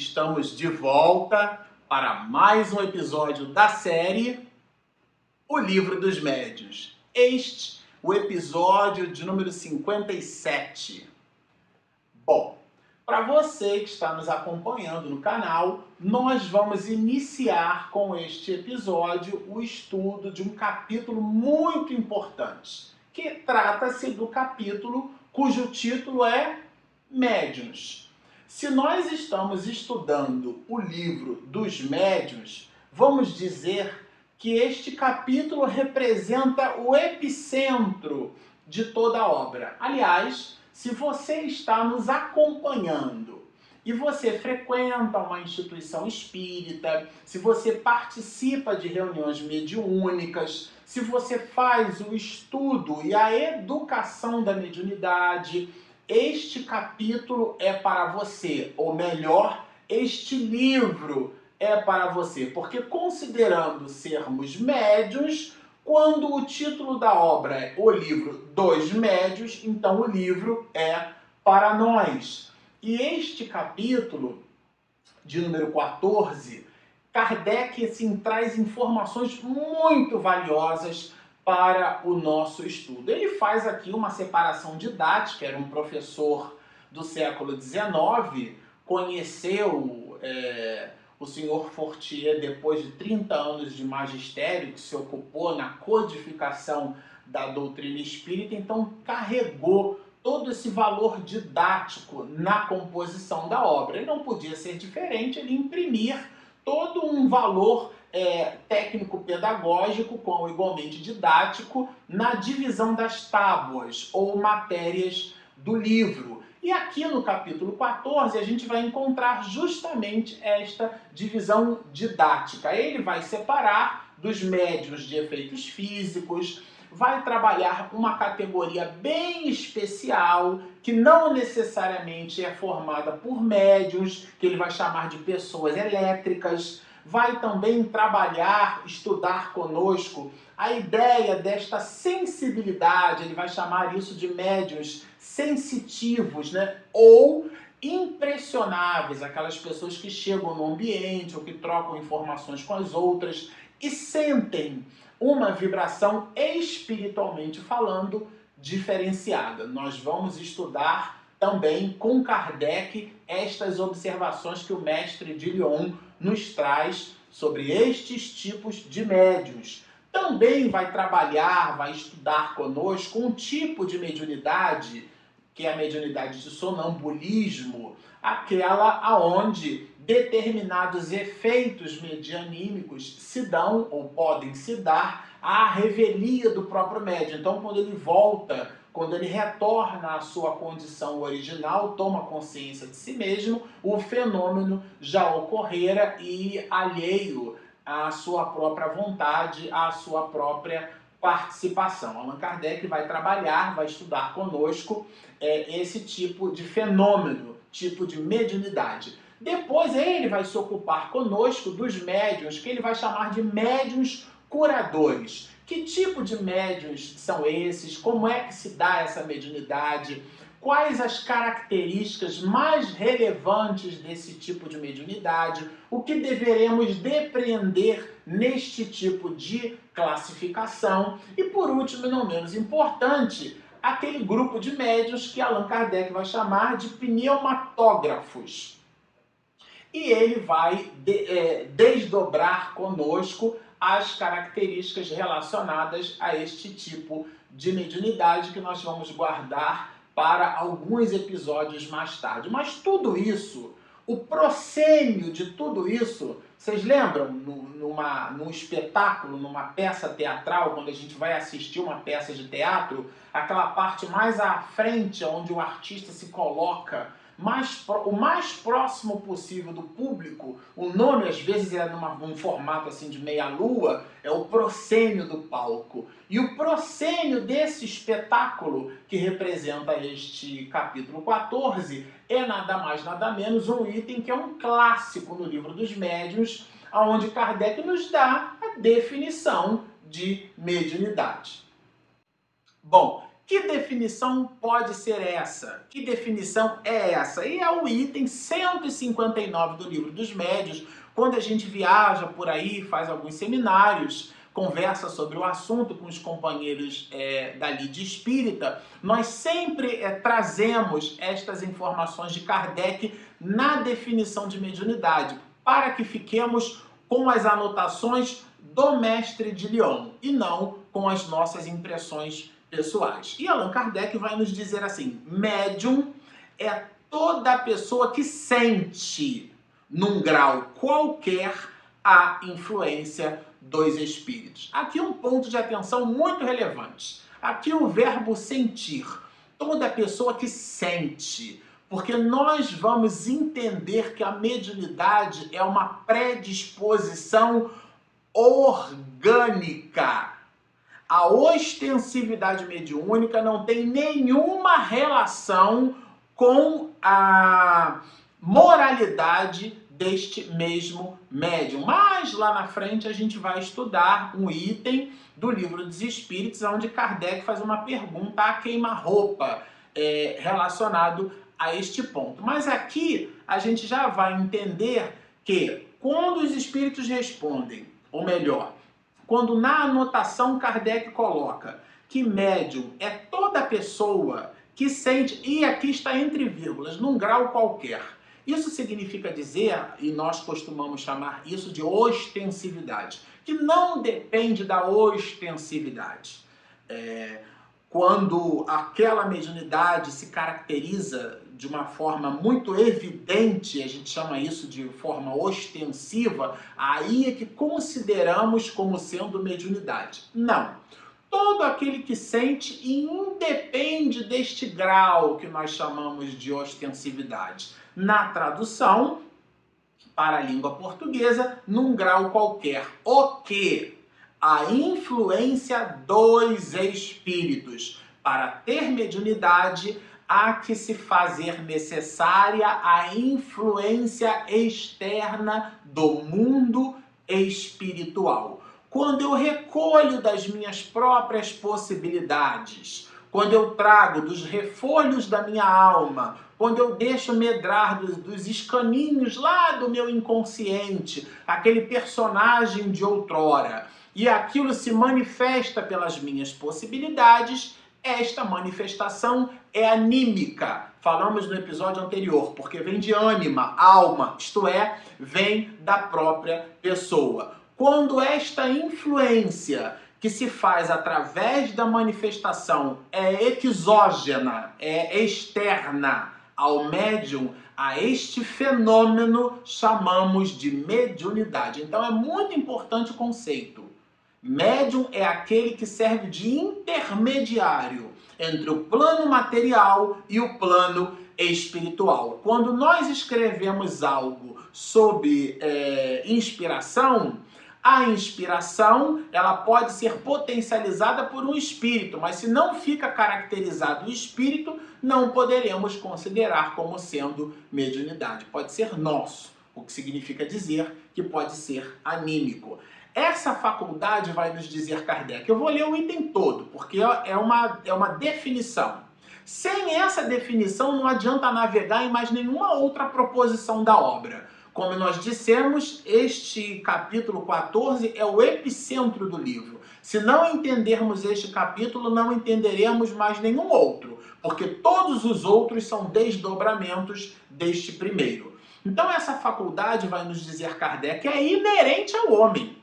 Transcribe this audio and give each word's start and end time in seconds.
Estamos 0.00 0.56
de 0.56 0.66
volta 0.66 1.60
para 1.86 2.24
mais 2.24 2.72
um 2.72 2.80
episódio 2.80 3.44
da 3.52 3.68
série 3.68 4.48
O 5.46 5.58
Livro 5.58 6.00
dos 6.00 6.18
Médios. 6.22 6.96
Este, 7.14 7.82
o 8.02 8.14
episódio 8.14 9.08
de 9.12 9.26
número 9.26 9.52
57. 9.52 11.06
Bom, 12.24 12.56
para 13.04 13.26
você 13.26 13.80
que 13.80 13.90
está 13.90 14.14
nos 14.14 14.30
acompanhando 14.30 15.10
no 15.10 15.20
canal, 15.20 15.84
nós 16.00 16.46
vamos 16.46 16.88
iniciar 16.88 17.90
com 17.90 18.16
este 18.16 18.52
episódio 18.52 19.44
o 19.48 19.60
estudo 19.60 20.32
de 20.32 20.42
um 20.42 20.48
capítulo 20.48 21.20
muito 21.20 21.92
importante, 21.92 22.86
que 23.12 23.32
trata-se 23.32 24.12
do 24.12 24.26
capítulo 24.28 25.10
cujo 25.30 25.66
título 25.66 26.24
é 26.24 26.58
Médiuns. 27.10 28.09
Se 28.50 28.68
nós 28.68 29.12
estamos 29.12 29.68
estudando 29.68 30.64
o 30.68 30.80
livro 30.80 31.40
dos 31.46 31.80
médiuns, 31.80 32.68
vamos 32.92 33.38
dizer 33.38 34.08
que 34.36 34.56
este 34.56 34.90
capítulo 34.90 35.64
representa 35.66 36.76
o 36.80 36.96
epicentro 36.96 38.34
de 38.66 38.86
toda 38.86 39.20
a 39.20 39.28
obra. 39.30 39.76
Aliás, 39.78 40.58
se 40.72 40.92
você 40.92 41.42
está 41.42 41.84
nos 41.84 42.08
acompanhando 42.08 43.40
e 43.86 43.92
você 43.92 44.36
frequenta 44.36 45.18
uma 45.18 45.40
instituição 45.40 46.08
espírita, 46.08 47.08
se 47.24 47.38
você 47.38 47.70
participa 47.70 48.74
de 48.74 48.88
reuniões 48.88 49.40
mediúnicas, 49.40 50.70
se 50.84 50.98
você 50.98 51.38
faz 51.38 52.00
o 52.00 52.16
estudo 52.16 53.00
e 53.06 53.14
a 53.14 53.32
educação 53.32 54.42
da 54.42 54.54
mediunidade, 54.54 55.72
este 56.10 56.64
capítulo 56.64 57.54
é 57.60 57.72
para 57.72 58.06
você, 58.06 58.72
ou 58.76 58.92
melhor, 58.92 59.64
este 59.88 60.34
livro 60.34 61.32
é 61.58 61.76
para 61.76 62.08
você, 62.08 62.46
porque 62.46 62.82
considerando 62.82 63.88
sermos 63.88 64.56
médios, 64.56 65.54
quando 65.84 66.34
o 66.34 66.44
título 66.44 66.98
da 66.98 67.14
obra 67.14 67.54
é 67.54 67.74
o 67.76 67.88
livro 67.92 68.38
dos 68.54 68.92
médios, 68.92 69.60
então 69.62 70.00
o 70.00 70.10
livro 70.10 70.68
é 70.74 71.10
para 71.44 71.74
nós. 71.74 72.50
E 72.82 73.00
este 73.00 73.44
capítulo, 73.44 74.42
de 75.24 75.40
número 75.40 75.70
14, 75.70 76.66
Kardec 77.12 77.84
assim, 77.84 78.16
traz 78.16 78.58
informações 78.58 79.40
muito 79.42 80.18
valiosas 80.18 81.12
para 81.50 82.02
o 82.04 82.14
nosso 82.14 82.64
estudo. 82.64 83.10
Ele 83.10 83.30
faz 83.30 83.66
aqui 83.66 83.90
uma 83.90 84.08
separação 84.08 84.76
didática, 84.76 85.44
era 85.44 85.58
um 85.58 85.68
professor 85.68 86.56
do 86.92 87.02
século 87.02 87.60
XIX, 87.60 88.52
conheceu 88.86 90.16
é, 90.22 90.90
o 91.18 91.26
senhor 91.26 91.68
Fortier 91.72 92.40
depois 92.40 92.84
de 92.84 92.92
30 92.92 93.34
anos 93.34 93.74
de 93.74 93.84
magistério, 93.84 94.72
que 94.72 94.80
se 94.80 94.94
ocupou 94.94 95.56
na 95.56 95.70
codificação 95.70 96.94
da 97.26 97.48
doutrina 97.48 97.98
espírita, 97.98 98.54
então 98.54 98.94
carregou 99.04 99.98
todo 100.22 100.52
esse 100.52 100.68
valor 100.68 101.20
didático 101.20 102.28
na 102.30 102.66
composição 102.66 103.48
da 103.48 103.66
obra. 103.66 103.96
Ele 103.96 104.06
não 104.06 104.20
podia 104.20 104.54
ser 104.54 104.76
diferente, 104.76 105.40
ele 105.40 105.52
imprimir 105.52 106.16
todo 106.64 107.04
um 107.04 107.28
valor 107.28 107.92
é, 108.12 108.56
técnico-pedagógico, 108.68 110.18
como 110.18 110.48
igualmente 110.48 111.00
didático, 111.00 111.88
na 112.08 112.34
divisão 112.34 112.94
das 112.94 113.30
tábuas 113.30 114.08
ou 114.12 114.36
matérias 114.36 115.34
do 115.56 115.76
livro. 115.76 116.42
E 116.62 116.70
aqui 116.70 117.06
no 117.06 117.22
capítulo 117.22 117.72
14 117.72 118.36
a 118.36 118.42
gente 118.42 118.66
vai 118.66 118.80
encontrar 118.84 119.42
justamente 119.44 120.38
esta 120.42 121.00
divisão 121.12 121.80
didática. 121.92 122.74
Ele 122.74 123.02
vai 123.02 123.22
separar 123.22 124.14
dos 124.18 124.42
médios 124.42 125.04
de 125.04 125.16
efeitos 125.16 125.66
físicos, 125.66 126.62
vai 126.92 127.22
trabalhar 127.22 127.88
uma 127.92 128.18
categoria 128.18 128.84
bem 129.00 129.48
especial, 129.48 130.60
que 130.82 130.92
não 130.92 131.32
necessariamente 131.32 132.44
é 132.44 132.50
formada 132.50 133.12
por 133.12 133.42
médios, 133.42 134.26
que 134.38 134.46
ele 134.46 134.56
vai 134.56 134.70
chamar 134.70 135.08
de 135.08 135.18
pessoas 135.18 135.76
elétricas, 135.76 136.82
vai 137.04 137.40
também 137.40 137.84
trabalhar, 137.84 138.82
estudar 138.86 139.52
conosco 139.52 140.30
a 140.60 140.72
ideia 140.72 141.36
desta 141.36 141.80
sensibilidade, 141.80 143.24
ele 143.24 143.32
vai 143.32 143.48
chamar 143.48 143.96
isso 143.96 144.14
de 144.14 144.28
médios 144.28 145.04
sensitivos, 145.18 146.52
né? 146.52 146.76
Ou 146.92 147.50
impressionáveis, 147.82 149.22
aquelas 149.22 149.56
pessoas 149.56 149.96
que 149.96 150.10
chegam 150.10 150.54
no 150.54 150.66
ambiente 150.66 151.34
ou 151.34 151.42
que 151.42 151.54
trocam 151.54 151.96
informações 151.96 152.62
com 152.62 152.74
as 152.74 152.92
outras 152.92 153.50
e 153.80 153.88
sentem 153.88 154.84
uma 155.18 155.52
vibração 155.52 156.28
espiritualmente 156.36 157.58
falando 157.58 158.28
diferenciada. 158.58 159.66
Nós 159.66 159.98
vamos 159.98 160.38
estudar 160.38 161.24
também 161.38 161.94
com 161.98 162.22
Kardec 162.22 163.10
estas 163.30 163.78
observações 163.78 164.64
que 164.64 164.72
o 164.72 164.80
mestre 164.80 165.34
de 165.34 165.50
Lyon 165.50 165.92
nos 166.18 166.52
traz 166.52 167.14
sobre 167.30 167.70
estes 167.70 168.34
tipos 168.34 168.76
de 168.76 169.06
médios. 169.06 169.84
Também 170.10 170.68
vai 170.68 170.90
trabalhar, 170.90 171.76
vai 171.76 171.92
estudar 171.92 172.56
conosco 172.56 173.20
um 173.20 173.30
tipo 173.30 173.86
de 173.86 173.98
mediunidade, 173.98 175.08
que 175.54 175.64
é 175.64 175.72
a 175.72 175.76
mediunidade 175.76 176.42
de 176.42 176.50
sonambulismo, 176.50 177.94
aquela 178.20 178.98
aonde 179.00 179.86
determinados 180.00 181.12
efeitos 181.12 182.02
medianímicos 182.02 183.16
se 183.20 183.46
dão 183.46 183.86
ou 183.92 184.08
podem 184.08 184.54
se 184.54 184.76
dar 184.76 185.30
à 185.40 185.70
revelia 185.70 186.50
do 186.50 186.64
próprio 186.64 187.00
médium. 187.00 187.38
Então, 187.38 187.60
quando 187.62 187.78
ele 187.78 187.94
volta 187.94 188.79
quando 189.00 189.16
ele 189.16 189.28
retorna 189.28 190.16
à 190.16 190.20
sua 190.20 190.56
condição 190.56 191.22
original, 191.22 191.92
toma 191.92 192.26
consciência 192.26 192.86
de 192.86 192.94
si 192.94 193.14
mesmo, 193.14 193.62
o 193.82 193.98
fenômeno 193.98 194.82
já 195.00 195.34
ocorrera 195.34 196.16
e 196.20 196.66
alheio 196.70 197.56
à 197.82 198.10
sua 198.10 198.44
própria 198.50 198.88
vontade, 198.88 199.70
à 199.72 199.90
sua 199.90 200.28
própria 200.28 200.90
participação. 201.18 202.18
Allan 202.18 202.36
Kardec 202.36 202.86
vai 202.86 203.08
trabalhar, 203.08 203.74
vai 203.74 203.86
estudar 203.86 204.34
conosco 204.34 205.06
é, 205.40 205.80
esse 205.80 206.00
tipo 206.00 206.52
de 206.52 206.62
fenômeno, 206.62 207.56
tipo 207.72 208.06
de 208.06 208.20
mediunidade. 208.20 209.18
Depois 209.40 209.96
ele 209.96 210.28
vai 210.28 210.44
se 210.44 210.58
ocupar 210.58 211.10
conosco 211.10 211.70
dos 211.70 212.02
médiuns, 212.02 212.58
que 212.58 212.68
ele 212.68 212.82
vai 212.82 212.94
chamar 212.94 213.30
de 213.30 213.42
médiuns 213.42 214.26
curadores. 214.50 215.48
Que 215.70 215.84
tipo 215.84 216.24
de 216.24 216.42
médiuns 216.42 217.14
são 217.16 217.46
esses? 217.46 217.96
Como 217.96 218.26
é 218.26 218.40
que 218.40 218.52
se 218.52 218.70
dá 218.70 219.02
essa 219.02 219.22
mediunidade? 219.22 220.20
Quais 220.60 221.00
as 221.00 221.22
características 221.22 222.40
mais 222.40 222.92
relevantes 222.92 223.98
desse 223.98 224.34
tipo 224.34 224.68
de 224.68 224.76
mediunidade? 224.78 225.70
O 225.88 226.02
que 226.02 226.16
deveremos 226.16 226.96
depreender 226.96 228.16
neste 228.26 228.84
tipo 228.84 229.32
de 229.32 229.78
classificação? 229.94 231.20
E 231.36 231.44
por 231.44 231.70
último, 231.70 232.04
e 232.06 232.10
não 232.10 232.26
menos 232.26 232.52
importante, 232.56 233.56
aquele 233.80 234.24
grupo 234.24 234.58
de 234.58 234.76
médiuns 234.76 235.28
que 235.28 235.40
Allan 235.40 235.68
Kardec 235.68 236.12
vai 236.12 236.24
chamar 236.24 236.78
de 236.78 236.88
pneumatógrafos. 236.88 238.76
E 239.94 240.10
ele 240.10 240.40
vai 240.40 240.90
de, 240.96 241.26
é, 241.26 241.68
desdobrar 241.72 242.74
conosco 242.74 243.56
as 243.80 244.14
características 244.14 245.10
relacionadas 245.10 246.16
a 246.20 246.36
este 246.36 246.74
tipo 246.74 247.26
de 247.50 247.72
mediunidade 247.72 248.52
que 248.52 248.60
nós 248.60 248.82
vamos 248.82 249.10
guardar 249.10 249.94
para 250.14 250.54
alguns 250.54 251.12
episódios 251.12 251.88
mais 251.88 252.20
tarde. 252.20 252.50
Mas 252.50 252.74
tudo 252.74 253.16
isso, 253.16 253.74
o 254.06 254.18
proscênio 254.18 255.32
de 255.32 255.52
tudo 255.52 255.88
isso, 255.88 256.42
vocês 256.58 256.84
lembram 256.84 257.32
numa, 257.32 258.30
num 258.30 258.50
espetáculo, 258.50 259.38
numa 259.38 259.68
peça 259.68 260.10
teatral, 260.10 260.74
quando 260.74 260.90
a 260.90 260.94
gente 260.94 261.14
vai 261.14 261.32
assistir 261.32 261.80
uma 261.80 261.96
peça 261.96 262.34
de 262.34 262.48
teatro, 262.48 263.10
aquela 263.32 263.68
parte 263.68 264.06
mais 264.06 264.38
à 264.38 264.58
frente, 264.58 265.24
onde 265.24 265.52
o 265.52 265.60
artista 265.60 266.12
se 266.12 266.26
coloca 266.26 267.08
mais, 267.40 267.84
o 267.88 268.12
mais 268.12 268.52
próximo 268.52 269.20
possível 269.20 269.72
do 269.72 269.82
público. 269.82 270.58
O 270.76 270.90
nome, 270.90 271.28
às 271.28 271.40
vezes, 271.40 271.74
é 271.74 271.88
numa, 271.88 272.14
num 272.14 272.36
formato 272.36 272.88
assim 272.88 273.08
de 273.08 273.18
meia-lua, 273.18 274.04
é 274.22 274.30
o 274.30 274.44
proscênio 274.44 275.26
do 275.26 275.38
palco. 275.38 276.06
E 276.28 276.38
o 276.38 276.54
proscênio 276.54 277.40
desse 277.40 277.84
espetáculo, 277.84 278.92
que 279.08 279.16
representa 279.16 279.94
este 279.98 280.66
capítulo 280.66 281.22
14, 281.22 282.06
é 282.28 282.46
nada 282.46 282.78
mais, 282.78 283.02
nada 283.02 283.32
menos 283.32 283.68
um 283.68 283.86
item 283.86 284.20
que 284.20 284.30
é 284.30 284.34
um 284.34 284.58
clássico 284.58 285.34
no 285.34 285.44
livro 285.44 285.72
dos 285.72 285.96
médiuns, 285.96 286.68
onde 286.92 287.30
Kardec 287.30 287.82
nos 287.82 288.10
dá 288.10 288.54
a 288.60 288.78
definição 288.78 289.84
de 290.06 290.50
mediunidade. 290.58 291.62
Bom, 292.82 293.29
Que 293.50 293.66
definição 293.66 294.46
pode 294.60 294.94
ser 294.94 295.20
essa? 295.20 295.84
Que 295.90 296.04
definição 296.04 296.78
é 296.84 297.14
essa? 297.14 297.44
E 297.44 297.58
é 297.58 297.68
o 297.68 297.88
item 297.88 298.28
159 298.28 299.76
do 299.76 299.90
livro 299.90 300.12
dos 300.12 300.32
médios, 300.32 300.84
quando 301.16 301.34
a 301.34 301.40
gente 301.40 301.66
viaja 301.66 302.28
por 302.28 302.48
aí, 302.48 302.80
faz 302.80 303.10
alguns 303.10 303.34
seminários, 303.34 304.32
conversa 304.54 305.08
sobre 305.08 305.36
o 305.36 305.42
assunto 305.42 305.96
com 305.96 306.06
os 306.06 306.16
companheiros 306.16 307.08
é, 307.10 307.56
da 307.56 307.72
Lide 307.72 308.04
Espírita, 308.04 308.80
nós 309.02 309.26
sempre 309.26 309.96
é, 309.96 310.12
trazemos 310.12 311.16
estas 311.18 311.64
informações 311.64 312.30
de 312.30 312.42
Kardec 312.42 313.18
na 313.40 313.82
definição 313.82 314.46
de 314.46 314.60
mediunidade, 314.60 315.36
para 315.64 315.90
que 315.90 316.04
fiquemos 316.04 316.84
com 317.08 317.28
as 317.28 317.44
anotações 317.44 318.44
do 318.60 319.00
mestre 319.00 319.50
de 319.50 319.66
Lyon 319.66 320.10
e 320.22 320.30
não 320.30 320.78
com 320.92 321.08
as 321.08 321.26
nossas 321.28 321.66
impressões 321.66 322.52
pessoais. 322.70 323.36
E 323.38 323.48
Allan 323.48 323.70
Kardec 323.70 324.16
vai 324.16 324.36
nos 324.36 324.52
dizer 324.52 324.84
assim: 324.84 325.20
médium 325.26 326.12
é 326.58 326.84
toda 327.10 327.58
pessoa 327.58 328.12
que 328.12 328.22
sente, 328.22 329.52
num 329.90 330.22
grau 330.22 330.70
qualquer, 330.78 331.52
a 332.02 332.40
influência 332.44 333.44
dos 333.60 333.96
espíritos. 333.96 334.70
Aqui 334.72 335.00
um 335.00 335.12
ponto 335.12 335.50
de 335.50 335.56
atenção 335.56 336.06
muito 336.06 336.44
relevante. 336.44 337.20
Aqui 337.42 337.74
o 337.74 337.88
verbo 337.88 338.36
sentir. 338.36 339.06
Toda 339.58 339.90
pessoa 339.90 340.34
que 340.34 340.48
sente. 340.48 341.62
Porque 341.88 342.16
nós 342.16 342.72
vamos 342.72 343.26
entender 343.26 344.14
que 344.14 344.22
a 344.22 344.30
mediunidade 344.30 345.48
é 345.52 345.62
uma 345.62 345.88
predisposição 345.88 347.70
orgânica. 348.32 350.39
A 351.10 351.26
ostensividade 351.26 352.66
mediúnica 352.66 353.42
não 353.42 353.64
tem 353.64 353.84
nenhuma 353.84 354.76
relação 354.76 355.96
com 356.36 356.90
a 357.02 358.00
moralidade 358.40 359.76
deste 359.90 360.44
mesmo 360.52 361.18
médium. 361.28 361.84
Mas 361.84 362.32
lá 362.32 362.54
na 362.54 362.68
frente 362.68 363.08
a 363.08 363.12
gente 363.12 363.38
vai 363.38 363.58
estudar 363.58 364.36
um 364.38 364.48
item 364.48 365.10
do 365.36 365.50
livro 365.50 365.84
dos 365.84 366.00
Espíritos, 366.00 366.62
onde 366.62 366.88
Kardec 366.88 367.44
faz 367.44 367.60
uma 367.60 367.78
pergunta 367.78 368.42
a 368.42 368.52
queima-roupa 368.54 369.64
é, 369.92 370.36
relacionado 370.38 371.32
a 371.58 371.74
este 371.74 372.04
ponto. 372.04 372.40
Mas 372.40 372.68
aqui 372.68 373.34
a 373.48 373.58
gente 373.58 373.84
já 373.84 374.06
vai 374.06 374.40
entender 374.40 375.12
que 375.44 375.88
quando 375.98 376.36
os 376.44 376.52
espíritos 376.52 377.08
respondem, 377.08 377.84
ou 378.12 378.24
melhor, 378.24 378.74
quando 379.30 379.60
na 379.60 379.84
anotação 379.84 380.58
Kardec 380.58 381.12
coloca 381.12 381.80
que 382.08 382.24
médium 382.24 382.90
é 382.98 383.10
toda 383.10 383.62
pessoa 383.62 384.52
que 384.74 384.90
sente, 384.90 385.40
e 385.48 385.64
aqui 385.64 385.88
está 385.88 386.18
entre 386.18 386.48
vírgulas, 386.48 386.96
num 386.96 387.16
grau 387.16 387.50
qualquer, 387.50 388.02
isso 388.44 388.70
significa 388.70 389.32
dizer, 389.32 389.80
e 390.00 390.10
nós 390.10 390.40
costumamos 390.40 391.02
chamar 391.02 391.42
isso 391.46 391.72
de 391.72 391.80
ostensividade, 391.80 393.20
que 393.44 393.52
não 393.52 394.02
depende 394.02 394.64
da 394.64 394.88
ostensividade. 394.88 396.40
É, 396.88 397.44
quando 397.90 398.64
aquela 398.68 399.26
mediunidade 399.26 400.12
se 400.12 400.26
caracteriza 400.26 401.40
de 401.54 401.66
uma 401.66 401.84
forma 401.84 402.30
muito 402.30 402.74
evidente, 402.76 403.82
a 403.82 403.88
gente 403.88 404.08
chama 404.08 404.38
isso 404.38 404.68
de 404.68 404.88
forma 404.88 405.34
ostensiva, 405.34 406.56
aí 406.78 407.26
é 407.26 407.32
que 407.32 407.44
consideramos 407.44 408.70
como 408.70 408.96
sendo 408.96 409.42
mediunidade. 409.42 410.22
Não. 410.32 410.76
Todo 411.28 411.62
aquele 411.64 412.04
que 412.04 412.14
sente 412.14 412.80
independe 412.88 414.24
deste 414.24 414.66
grau 414.66 415.36
que 415.36 415.48
nós 415.48 415.72
chamamos 415.72 416.32
de 416.38 416.52
ostensividade 416.52 417.72
na 417.94 418.28
tradução 418.28 419.20
para 420.14 420.38
a 420.38 420.42
língua 420.42 420.76
portuguesa 420.76 421.58
num 421.66 421.94
grau 421.94 422.30
qualquer. 422.30 422.86
O 423.04 423.36
que? 423.42 423.99
A 424.40 424.72
influência 424.72 425.98
dos 426.06 426.72
espíritos. 426.72 428.00
Para 428.22 428.48
ter 428.48 428.82
mediunidade, 428.90 430.00
há 430.26 430.54
que 430.54 430.74
se 430.74 430.94
fazer 430.94 431.62
necessária 431.62 432.66
a 432.66 433.14
influência 433.14 434.46
externa 434.48 435.78
do 435.84 436.22
mundo 436.22 436.96
espiritual. 437.28 438.62
Quando 438.88 439.22
eu 439.22 439.34
recolho 439.34 440.22
das 440.22 440.48
minhas 440.48 440.82
próprias 440.82 441.52
possibilidades, 441.52 443.08
quando 443.30 443.52
eu 443.52 443.72
trago 443.72 444.22
dos 444.22 444.44
refolhos 444.44 445.28
da 445.28 445.46
minha 445.46 445.64
alma 445.64 446.38
quando 446.60 446.76
eu 446.76 446.94
deixo 446.94 447.32
medrar 447.32 448.00
dos, 448.00 448.18
dos 448.18 448.46
escaninhos 448.46 449.38
lá 449.38 449.78
do 449.78 449.88
meu 449.88 450.10
inconsciente, 450.10 451.26
aquele 451.46 451.80
personagem 451.86 452.90
de 452.90 453.02
outrora, 453.02 453.86
e 454.14 454.28
aquilo 454.28 454.72
se 454.74 454.92
manifesta 454.92 455.82
pelas 455.82 456.20
minhas 456.20 456.52
possibilidades, 456.52 457.76
esta 458.02 458.44
manifestação 458.44 459.50
é 459.72 459.88
anímica. 459.88 460.90
Falamos 461.00 461.46
no 461.46 461.54
episódio 461.54 462.02
anterior, 462.02 462.52
porque 462.52 462.80
vem 462.80 462.98
de 462.98 463.12
ânima, 463.12 463.74
alma, 463.76 464.36
isto 464.38 464.66
é, 464.66 464.98
vem 465.18 465.70
da 465.80 465.98
própria 465.98 466.66
pessoa. 466.82 467.54
Quando 467.76 468.20
esta 468.20 468.68
influência 468.68 469.96
que 470.20 470.28
se 470.28 470.50
faz 470.50 470.90
através 470.90 471.72
da 471.72 471.86
manifestação 471.86 472.98
é 473.10 473.58
exógena, 473.64 474.74
é 474.78 475.18
externa, 475.22 476.34
ao 476.54 476.90
médium, 476.90 477.54
a 477.74 477.98
este 477.98 478.44
fenômeno 478.44 479.60
chamamos 479.64 480.50
de 480.50 480.70
mediunidade. 480.70 481.82
Então 481.82 482.04
é 482.04 482.10
muito 482.10 482.52
importante 482.52 483.12
o 483.12 483.14
conceito. 483.14 483.89
Médium 484.42 485.06
é 485.12 485.22
aquele 485.22 485.72
que 485.72 485.84
serve 485.84 486.28
de 486.28 486.48
intermediário 486.48 488.10
entre 488.38 488.70
o 488.70 488.84
plano 488.84 489.28
material 489.28 490.22
e 490.30 490.40
o 490.40 490.58
plano 490.58 491.18
espiritual. 491.36 492.40
Quando 492.42 492.72
nós 492.72 493.08
escrevemos 493.08 494.02
algo 494.02 494.58
sob 494.72 495.58
é, 495.60 496.22
inspiração, 496.24 497.38
a 497.82 498.04
inspiração, 498.04 499.24
ela 499.30 499.58
pode 499.58 499.92
ser 499.92 500.18
potencializada 500.20 501.24
por 501.24 501.44
um 501.44 501.54
espírito, 501.54 502.18
mas 502.18 502.36
se 502.36 502.48
não 502.48 502.74
fica 502.76 503.10
caracterizado 503.10 504.06
o 504.06 504.12
espírito, 504.12 504.78
não 505.02 505.30
poderemos 505.30 505.96
considerar 505.96 506.74
como 506.74 506.98
sendo 506.98 507.54
mediunidade. 507.70 508.46
Pode 508.46 508.72
ser 508.72 508.98
nosso, 508.98 509.52
o 509.74 509.82
que 509.82 509.92
significa 509.92 510.46
dizer 510.46 510.94
que 511.14 511.22
pode 511.22 511.52
ser 511.52 511.98
anímico. 512.02 512.78
Essa 513.14 513.54
faculdade 513.54 514.32
vai 514.32 514.52
nos 514.52 514.68
dizer 514.68 515.04
Kardec. 515.04 515.48
Eu 515.48 515.58
vou 515.58 515.68
ler 515.68 515.84
o 515.84 515.96
item 515.96 516.28
todo, 516.28 516.64
porque 516.66 517.00
é 517.00 517.36
uma, 517.36 517.80
é 517.84 517.92
uma 517.92 518.10
definição. 518.10 519.00
Sem 519.44 519.96
essa 519.96 520.22
definição, 520.22 520.96
não 520.96 521.06
adianta 521.06 521.50
navegar 521.50 522.04
em 522.04 522.10
mais 522.10 522.30
nenhuma 522.30 522.74
outra 522.74 523.06
proposição 523.06 523.82
da 523.82 523.98
obra. 523.98 524.48
Como 524.72 524.94
nós 524.94 525.20
dissemos, 525.22 526.02
este 526.06 526.78
capítulo 526.80 527.44
14 527.44 528.12
é 528.16 528.24
o 528.24 528.40
epicentro 528.40 529.28
do 529.28 529.36
livro. 529.36 529.80
Se 530.00 530.20
não 530.20 530.54
entendermos 530.54 531.24
este 531.24 531.48
capítulo, 531.48 532.10
não 532.10 532.32
entenderemos 532.32 533.12
mais 533.12 533.40
nenhum 533.40 533.68
outro, 533.68 534.20
porque 534.40 534.66
todos 534.66 535.24
os 535.24 535.44
outros 535.44 535.84
são 535.84 536.04
desdobramentos 536.04 537.34
deste 537.50 537.92
primeiro. 537.92 538.56
Então, 538.86 539.10
essa 539.10 539.34
faculdade, 539.34 540.06
vai 540.06 540.24
nos 540.24 540.44
dizer 540.44 540.76
Kardec, 540.78 541.26
é 541.26 541.42
inerente 541.42 542.16
ao 542.16 542.32
homem. 542.32 542.79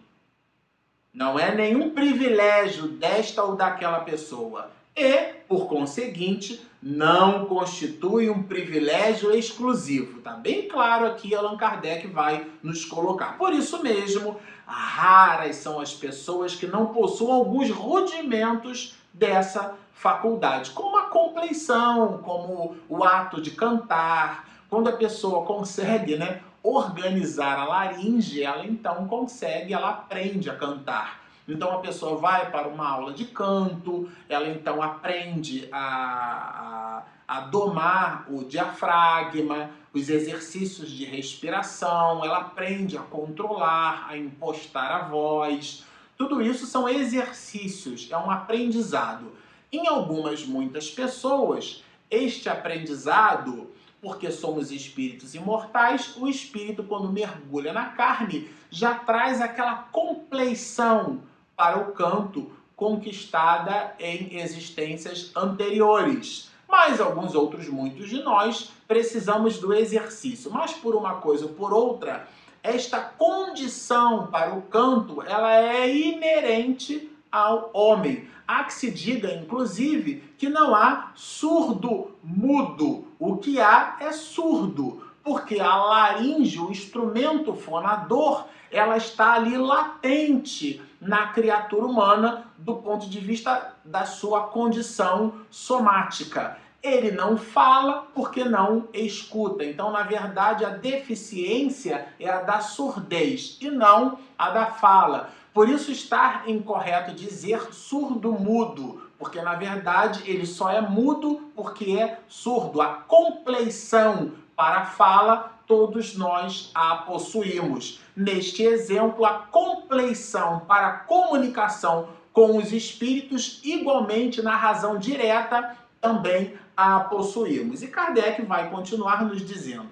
Não 1.18 1.40
é 1.40 1.52
nenhum 1.52 1.96
privilégio 1.96 2.90
desta 2.90 3.44
ou 3.44 3.56
daquela 3.56 4.02
pessoa. 4.02 4.70
E, 4.96 5.34
por 5.48 5.66
conseguinte, 5.66 6.62
não 6.80 7.48
constitui 7.48 8.30
um 8.30 8.44
privilégio 8.44 9.34
exclusivo. 9.34 10.22
Tá 10.22 10.34
bem 10.34 10.68
claro 10.68 11.08
aqui, 11.08 11.34
Allan 11.34 11.58
Kardec 11.58 12.06
vai 12.06 12.46
nos 12.62 12.86
colocar. 12.86 13.36
Por 13.36 13.52
isso 13.52 13.82
mesmo, 13.82 14.40
raras 14.68 15.56
são 15.56 15.80
as 15.80 15.92
pessoas 15.92 16.54
que 16.54 16.68
não 16.68 16.86
possuem 16.86 17.34
alguns 17.34 17.72
rudimentos 17.72 18.94
dessa 19.12 19.74
faculdade, 19.96 20.70
como 20.70 20.98
a 20.98 21.06
compleição, 21.06 22.20
como 22.20 22.76
o 22.88 23.04
ato 23.04 23.42
de 23.42 23.50
cantar. 23.50 24.48
Quando 24.70 24.88
a 24.88 24.94
pessoa 24.94 25.44
consegue, 25.46 26.16
né, 26.16 26.42
organizar 26.68 27.58
a 27.58 27.66
laringe, 27.66 28.44
ela 28.44 28.66
então 28.66 29.08
consegue, 29.08 29.74
ela 29.74 29.90
aprende 29.90 30.50
a 30.50 30.56
cantar. 30.56 31.22
Então 31.48 31.72
a 31.72 31.80
pessoa 31.80 32.18
vai 32.18 32.52
para 32.52 32.68
uma 32.68 32.90
aula 32.90 33.14
de 33.14 33.26
canto, 33.26 34.10
ela 34.28 34.50
então 34.50 34.82
aprende 34.82 35.70
a, 35.72 37.04
a, 37.28 37.38
a 37.38 37.42
domar 37.42 38.26
o 38.30 38.44
diafragma, 38.44 39.70
os 39.94 40.10
exercícios 40.10 40.92
de 40.92 41.06
respiração, 41.06 42.24
ela 42.24 42.40
aprende 42.40 42.98
a 42.98 43.02
controlar, 43.02 44.08
a 44.10 44.18
impostar 44.18 44.92
a 44.92 45.08
voz. 45.08 45.86
Tudo 46.18 46.42
isso 46.42 46.66
são 46.66 46.90
exercícios, 46.90 48.10
é 48.12 48.18
um 48.18 48.30
aprendizado. 48.30 49.32
Em 49.72 49.88
algumas, 49.88 50.46
muitas 50.46 50.90
pessoas, 50.90 51.84
este 52.12 52.50
aprendizado, 52.50 53.70
porque 54.08 54.32
somos 54.32 54.72
espíritos 54.72 55.36
imortais, 55.36 56.16
o 56.16 56.30
espírito, 56.30 56.82
quando 56.82 57.12
mergulha 57.12 57.74
na 57.74 57.88
carne, 57.90 58.50
já 58.72 58.96
traz 58.96 59.42
aquela 59.42 59.76
compleição 59.92 61.24
para 61.58 61.78
o 61.78 61.92
canto 61.92 62.50
conquistada 62.74 63.94
em 64.00 64.40
existências 64.40 65.34
anteriores. 65.36 66.50
Mas 66.70 67.02
alguns 67.02 67.36
outros, 67.36 67.68
muitos 67.68 68.10
de 68.10 68.24
nós, 68.24 68.72
precisamos 68.88 69.60
do 69.60 69.74
exercício. 69.74 70.50
Mas 70.50 70.72
por 70.72 70.96
uma 70.96 71.16
coisa 71.16 71.44
ou 71.44 71.52
por 71.52 71.74
outra, 71.74 72.30
esta 72.64 73.02
condição 73.02 74.28
para 74.28 74.56
o 74.56 74.62
canto, 74.62 75.22
ela 75.22 75.54
é 75.54 75.94
inerente 75.94 77.12
ao 77.32 77.70
homem. 77.74 78.28
Há 78.48 78.64
que 78.64 78.74
se 78.74 78.90
diga, 78.90 79.34
inclusive, 79.34 80.24
que 80.38 80.48
não 80.48 80.74
há 80.74 81.12
surdo 81.16 82.12
mudo. 82.24 83.08
O 83.20 83.38
que 83.38 83.60
há 83.60 83.98
é 84.00 84.12
surdo, 84.12 85.04
porque 85.24 85.60
a 85.60 85.76
laringe, 85.76 86.60
o 86.60 86.72
instrumento 86.72 87.54
fonador, 87.54 88.46
ela 88.72 88.98
está 88.98 89.34
ali 89.34 89.58
latente 89.58 90.82
na 91.00 91.28
criatura 91.28 91.86
humana 91.86 92.46
do 92.58 92.76
ponto 92.76 93.10
de 93.10 93.20
vista 93.20 93.76
da 93.84 94.06
sua 94.06 94.48
condição 94.48 95.42
somática. 95.50 96.58
Ele 96.82 97.12
não 97.12 97.38
fala 97.38 98.08
porque 98.14 98.44
não 98.44 98.88
escuta. 98.94 99.64
Então, 99.64 99.92
na 99.92 100.04
verdade, 100.04 100.64
a 100.64 100.70
deficiência 100.70 102.08
é 102.20 102.30
a 102.30 102.42
da 102.42 102.60
surdez 102.62 103.58
e 103.60 103.70
não 103.70 104.20
a 104.38 104.50
da 104.52 104.68
fala. 104.68 105.30
Por 105.58 105.68
isso 105.68 105.92
está 105.92 106.44
incorreto 106.46 107.16
dizer 107.16 107.74
surdo-mudo, 107.74 109.02
porque 109.18 109.42
na 109.42 109.56
verdade 109.56 110.22
ele 110.30 110.46
só 110.46 110.70
é 110.70 110.82
mudo 110.82 111.50
porque 111.56 111.98
é 111.98 112.20
surdo. 112.28 112.80
A 112.80 112.90
compleição 112.90 114.34
para 114.56 114.82
a 114.82 114.86
fala, 114.86 115.58
todos 115.66 116.16
nós 116.16 116.70
a 116.76 116.98
possuímos. 116.98 118.00
Neste 118.16 118.62
exemplo, 118.62 119.26
a 119.26 119.34
compleição 119.34 120.60
para 120.60 120.88
a 120.90 120.98
comunicação 121.00 122.10
com 122.32 122.58
os 122.58 122.72
espíritos, 122.72 123.60
igualmente 123.64 124.44
na 124.44 124.56
razão 124.56 125.00
direta, 125.00 125.76
também 126.00 126.54
a 126.78 127.00
possuímos. 127.00 127.82
E 127.82 127.88
Kardec 127.88 128.44
vai 128.44 128.70
continuar 128.70 129.26
nos 129.26 129.44
dizendo: 129.44 129.90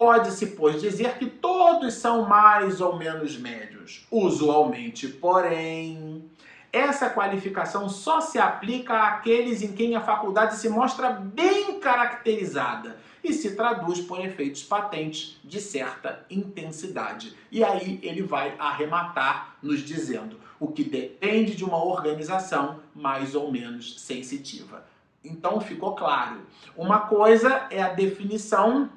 pode-se, 0.00 0.46
pois, 0.46 0.80
dizer 0.80 1.18
que 1.18 1.26
todos 1.26 1.92
são 1.92 2.26
mais 2.26 2.80
ou 2.80 2.96
menos 2.96 3.36
médios. 3.36 4.06
Usualmente, 4.10 5.06
porém, 5.06 6.24
essa 6.72 7.10
qualificação 7.10 7.86
só 7.86 8.18
se 8.18 8.38
aplica 8.38 8.94
àqueles 8.94 9.60
em 9.60 9.72
quem 9.72 9.94
a 9.94 10.00
faculdade 10.00 10.56
se 10.56 10.70
mostra 10.70 11.10
bem 11.10 11.78
caracterizada 11.78 12.96
e 13.22 13.34
se 13.34 13.54
traduz 13.54 14.00
por 14.00 14.24
efeitos 14.24 14.62
patentes 14.62 15.38
de 15.44 15.60
certa 15.60 16.24
intensidade. 16.30 17.36
E 17.52 17.62
aí 17.62 18.00
ele 18.02 18.22
vai 18.22 18.54
arrematar 18.58 19.56
nos 19.62 19.80
dizendo 19.80 20.40
o 20.58 20.68
que 20.68 20.82
depende 20.82 21.54
de 21.54 21.62
uma 21.62 21.84
organização 21.84 22.80
mais 22.94 23.34
ou 23.34 23.52
menos 23.52 24.00
sensitiva. 24.00 24.82
Então 25.22 25.60
ficou 25.60 25.94
claro. 25.94 26.40
Uma 26.74 27.00
coisa 27.00 27.66
é 27.68 27.82
a 27.82 27.90
definição 27.90 28.88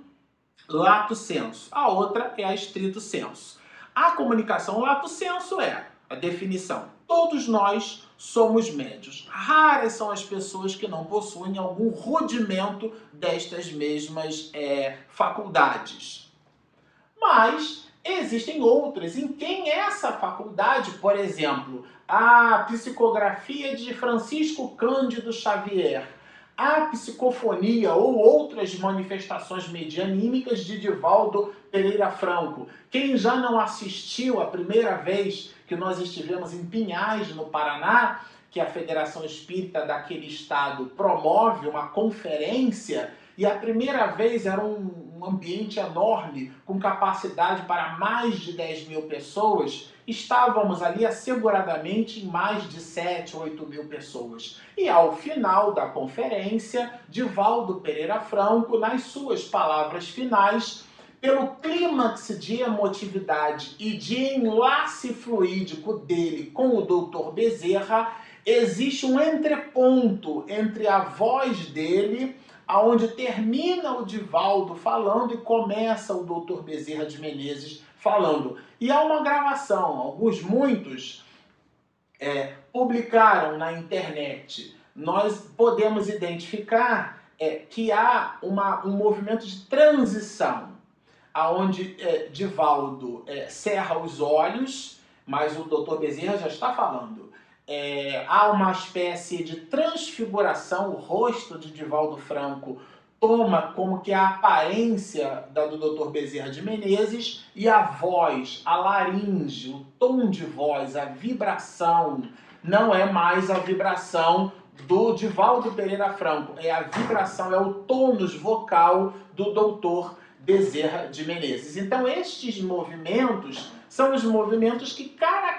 lato 0.68 1.16
senso, 1.16 1.68
a 1.72 1.88
outra 1.90 2.34
é 2.38 2.44
a 2.44 2.54
estrito 2.54 3.00
senso. 3.00 3.60
A 3.94 4.12
comunicação 4.12 4.80
lato 4.80 5.08
senso 5.08 5.62
é 5.62 5.88
a 6.10 6.16
definição. 6.16 6.86
Todos 7.08 7.48
nós 7.48 8.08
somos 8.18 8.72
médios. 8.72 9.28
Raras 9.30 9.94
são 9.94 10.10
as 10.10 10.24
pessoas 10.24 10.76
que 10.76 10.88
não 10.88 11.06
possuem 11.06 11.58
algum 11.58 11.90
rudimento 11.90 12.92
destas 13.12 13.72
mesmas 13.72 14.50
é, 14.54 14.98
faculdades. 15.10 16.32
Mas 17.20 17.88
existem 18.04 18.62
outras 18.62 19.18
em 19.18 19.28
quem 19.28 19.70
essa 19.70 20.14
faculdade, 20.14 20.92
por 20.94 21.18
exemplo, 21.18 21.86
a 22.08 22.66
psicografia 22.70 23.76
de 23.76 23.94
Francisco 23.94 24.76
Cândido 24.76 25.32
Xavier, 25.32 26.08
a 26.58 26.82
psicofonia 26.88 27.94
ou 27.94 28.16
outras 28.18 28.76
manifestações 28.76 29.68
medianímicas 29.68 30.66
de 30.66 30.80
Divaldo 30.80 31.54
Pereira 31.72 32.12
Franco. 32.12 32.68
Quem 32.92 33.18
já 33.18 33.36
não 33.36 33.60
assistiu 33.60 34.40
a 34.40 34.46
primeira 34.46 34.98
vez 34.98 35.54
que 35.68 35.76
nós 35.76 36.00
estivemos 36.00 36.54
em 36.54 36.66
Pinhais, 36.66 37.36
no 37.36 37.46
Paraná, 37.46 38.22
que 38.52 38.60
a 38.60 38.68
Federação 38.68 39.26
Espírita 39.26 39.84
daquele 39.84 40.28
estado 40.28 40.86
promove 40.96 41.68
uma 41.68 41.88
conferência 41.88 43.12
e 43.38 43.46
a 43.46 43.56
primeira 43.56 44.08
vez 44.08 44.46
era 44.46 44.64
um, 44.64 45.14
um 45.18 45.26
ambiente 45.26 45.80
enorme, 45.80 46.52
com 46.66 46.80
capacidade 46.80 47.66
para 47.66 47.98
mais 47.98 48.40
de 48.40 48.54
10 48.54 48.88
mil 48.88 49.04
pessoas. 49.04 49.92
Estávamos 50.06 50.84
ali 50.84 51.06
asseguradamente 51.06 52.20
em 52.20 52.26
mais 52.26 52.70
de 52.70 52.80
7, 52.80 53.36
8 53.36 53.66
mil 53.66 53.86
pessoas. 53.86 54.62
E 54.78 54.88
ao 54.90 55.16
final 55.16 55.74
da 55.74 55.88
conferência, 55.88 56.92
Divaldo 57.10 57.76
Pereira 57.76 58.20
Franco, 58.20 58.78
nas 58.78 59.04
suas 59.04 59.44
palavras 59.46 60.10
finais, 60.10 60.86
pelo 61.22 61.56
clímax 61.56 62.38
de 62.38 62.62
emotividade 62.62 63.78
e 63.80 63.96
de 63.96 64.36
enlace 64.36 65.14
fluídico 65.14 65.94
dele 66.00 66.52
com 66.54 66.78
o 66.78 66.82
Dr. 66.82 67.32
Bezerra, 67.32 68.18
existe 68.46 69.06
um 69.06 69.18
entreponto 69.22 70.44
entre 70.50 70.86
a 70.86 71.00
voz 71.00 71.68
dele 71.68 72.36
aonde 72.68 73.10
termina 73.10 73.98
o 73.98 74.06
Divaldo 74.06 74.76
falando 74.76 75.34
e 75.34 75.38
começa 75.38 76.14
o 76.14 76.24
Dr. 76.24 76.62
Bezerra 76.62 77.06
de 77.06 77.20
Menezes 77.20 77.84
falando. 77.98 78.58
E 78.80 78.92
há 78.92 79.02
uma 79.02 79.22
gravação, 79.22 80.00
alguns, 80.00 80.42
muitos, 80.42 81.24
é, 82.20 82.54
publicaram 82.72 83.58
na 83.58 83.74
internet. 83.74 84.76
Nós 84.96 85.40
podemos 85.58 86.10
identificar 86.10 87.24
é, 87.40 87.56
que 87.56 87.92
há 87.92 88.38
uma, 88.42 88.86
um 88.86 88.92
movimento 88.92 89.46
de 89.46 89.62
transição, 89.66 90.74
aonde 91.34 91.96
é, 92.00 92.28
Divaldo 92.28 93.24
é, 93.26 93.48
cerra 93.48 93.98
os 93.98 94.22
olhos, 94.22 95.00
mas 95.26 95.58
o 95.58 95.64
Dr. 95.64 95.98
Bezerra 95.98 96.38
já 96.38 96.48
está 96.48 96.74
falando 96.74 97.23
é, 97.68 98.26
há 98.28 98.52
uma 98.52 98.72
espécie 98.72 99.44
de 99.44 99.56
transfiguração, 99.58 100.92
o 100.92 100.98
rosto 100.98 101.58
de 101.58 101.72
Divaldo 101.72 102.18
Franco 102.18 102.82
toma 103.20 103.72
como 103.74 104.02
que 104.02 104.12
a 104.12 104.28
aparência 104.28 105.46
da 105.52 105.66
do 105.66 105.78
Dr. 105.78 106.10
Bezerra 106.10 106.50
de 106.50 106.62
Menezes 106.62 107.46
e 107.56 107.70
a 107.70 107.84
voz, 107.84 108.62
a 108.66 108.76
laringe, 108.76 109.72
o 109.72 109.86
tom 109.98 110.30
de 110.30 110.46
voz, 110.46 110.98
a 110.98 111.06
vibração, 111.06 112.24
não 112.62 112.94
é 112.94 113.10
mais 113.10 113.50
a 113.50 113.60
vibração 113.60 114.52
do 114.88 115.14
Divaldo 115.14 115.72
Pereira 115.72 116.12
Franco, 116.12 116.56
é 116.58 116.70
a 116.70 116.82
vibração, 116.82 117.54
é 117.54 117.58
o 117.58 117.74
tônus 117.74 118.36
vocal 118.36 119.14
do 119.34 119.54
Dr. 119.54 120.16
Bezerra 120.40 121.08
de 121.08 121.26
Menezes. 121.26 121.78
Então 121.78 122.06
estes 122.06 122.60
movimentos 122.60 123.72
são 123.88 124.14
os 124.14 124.24
movimentos 124.24 124.92
que 124.92 125.08
caracterizam 125.08 125.53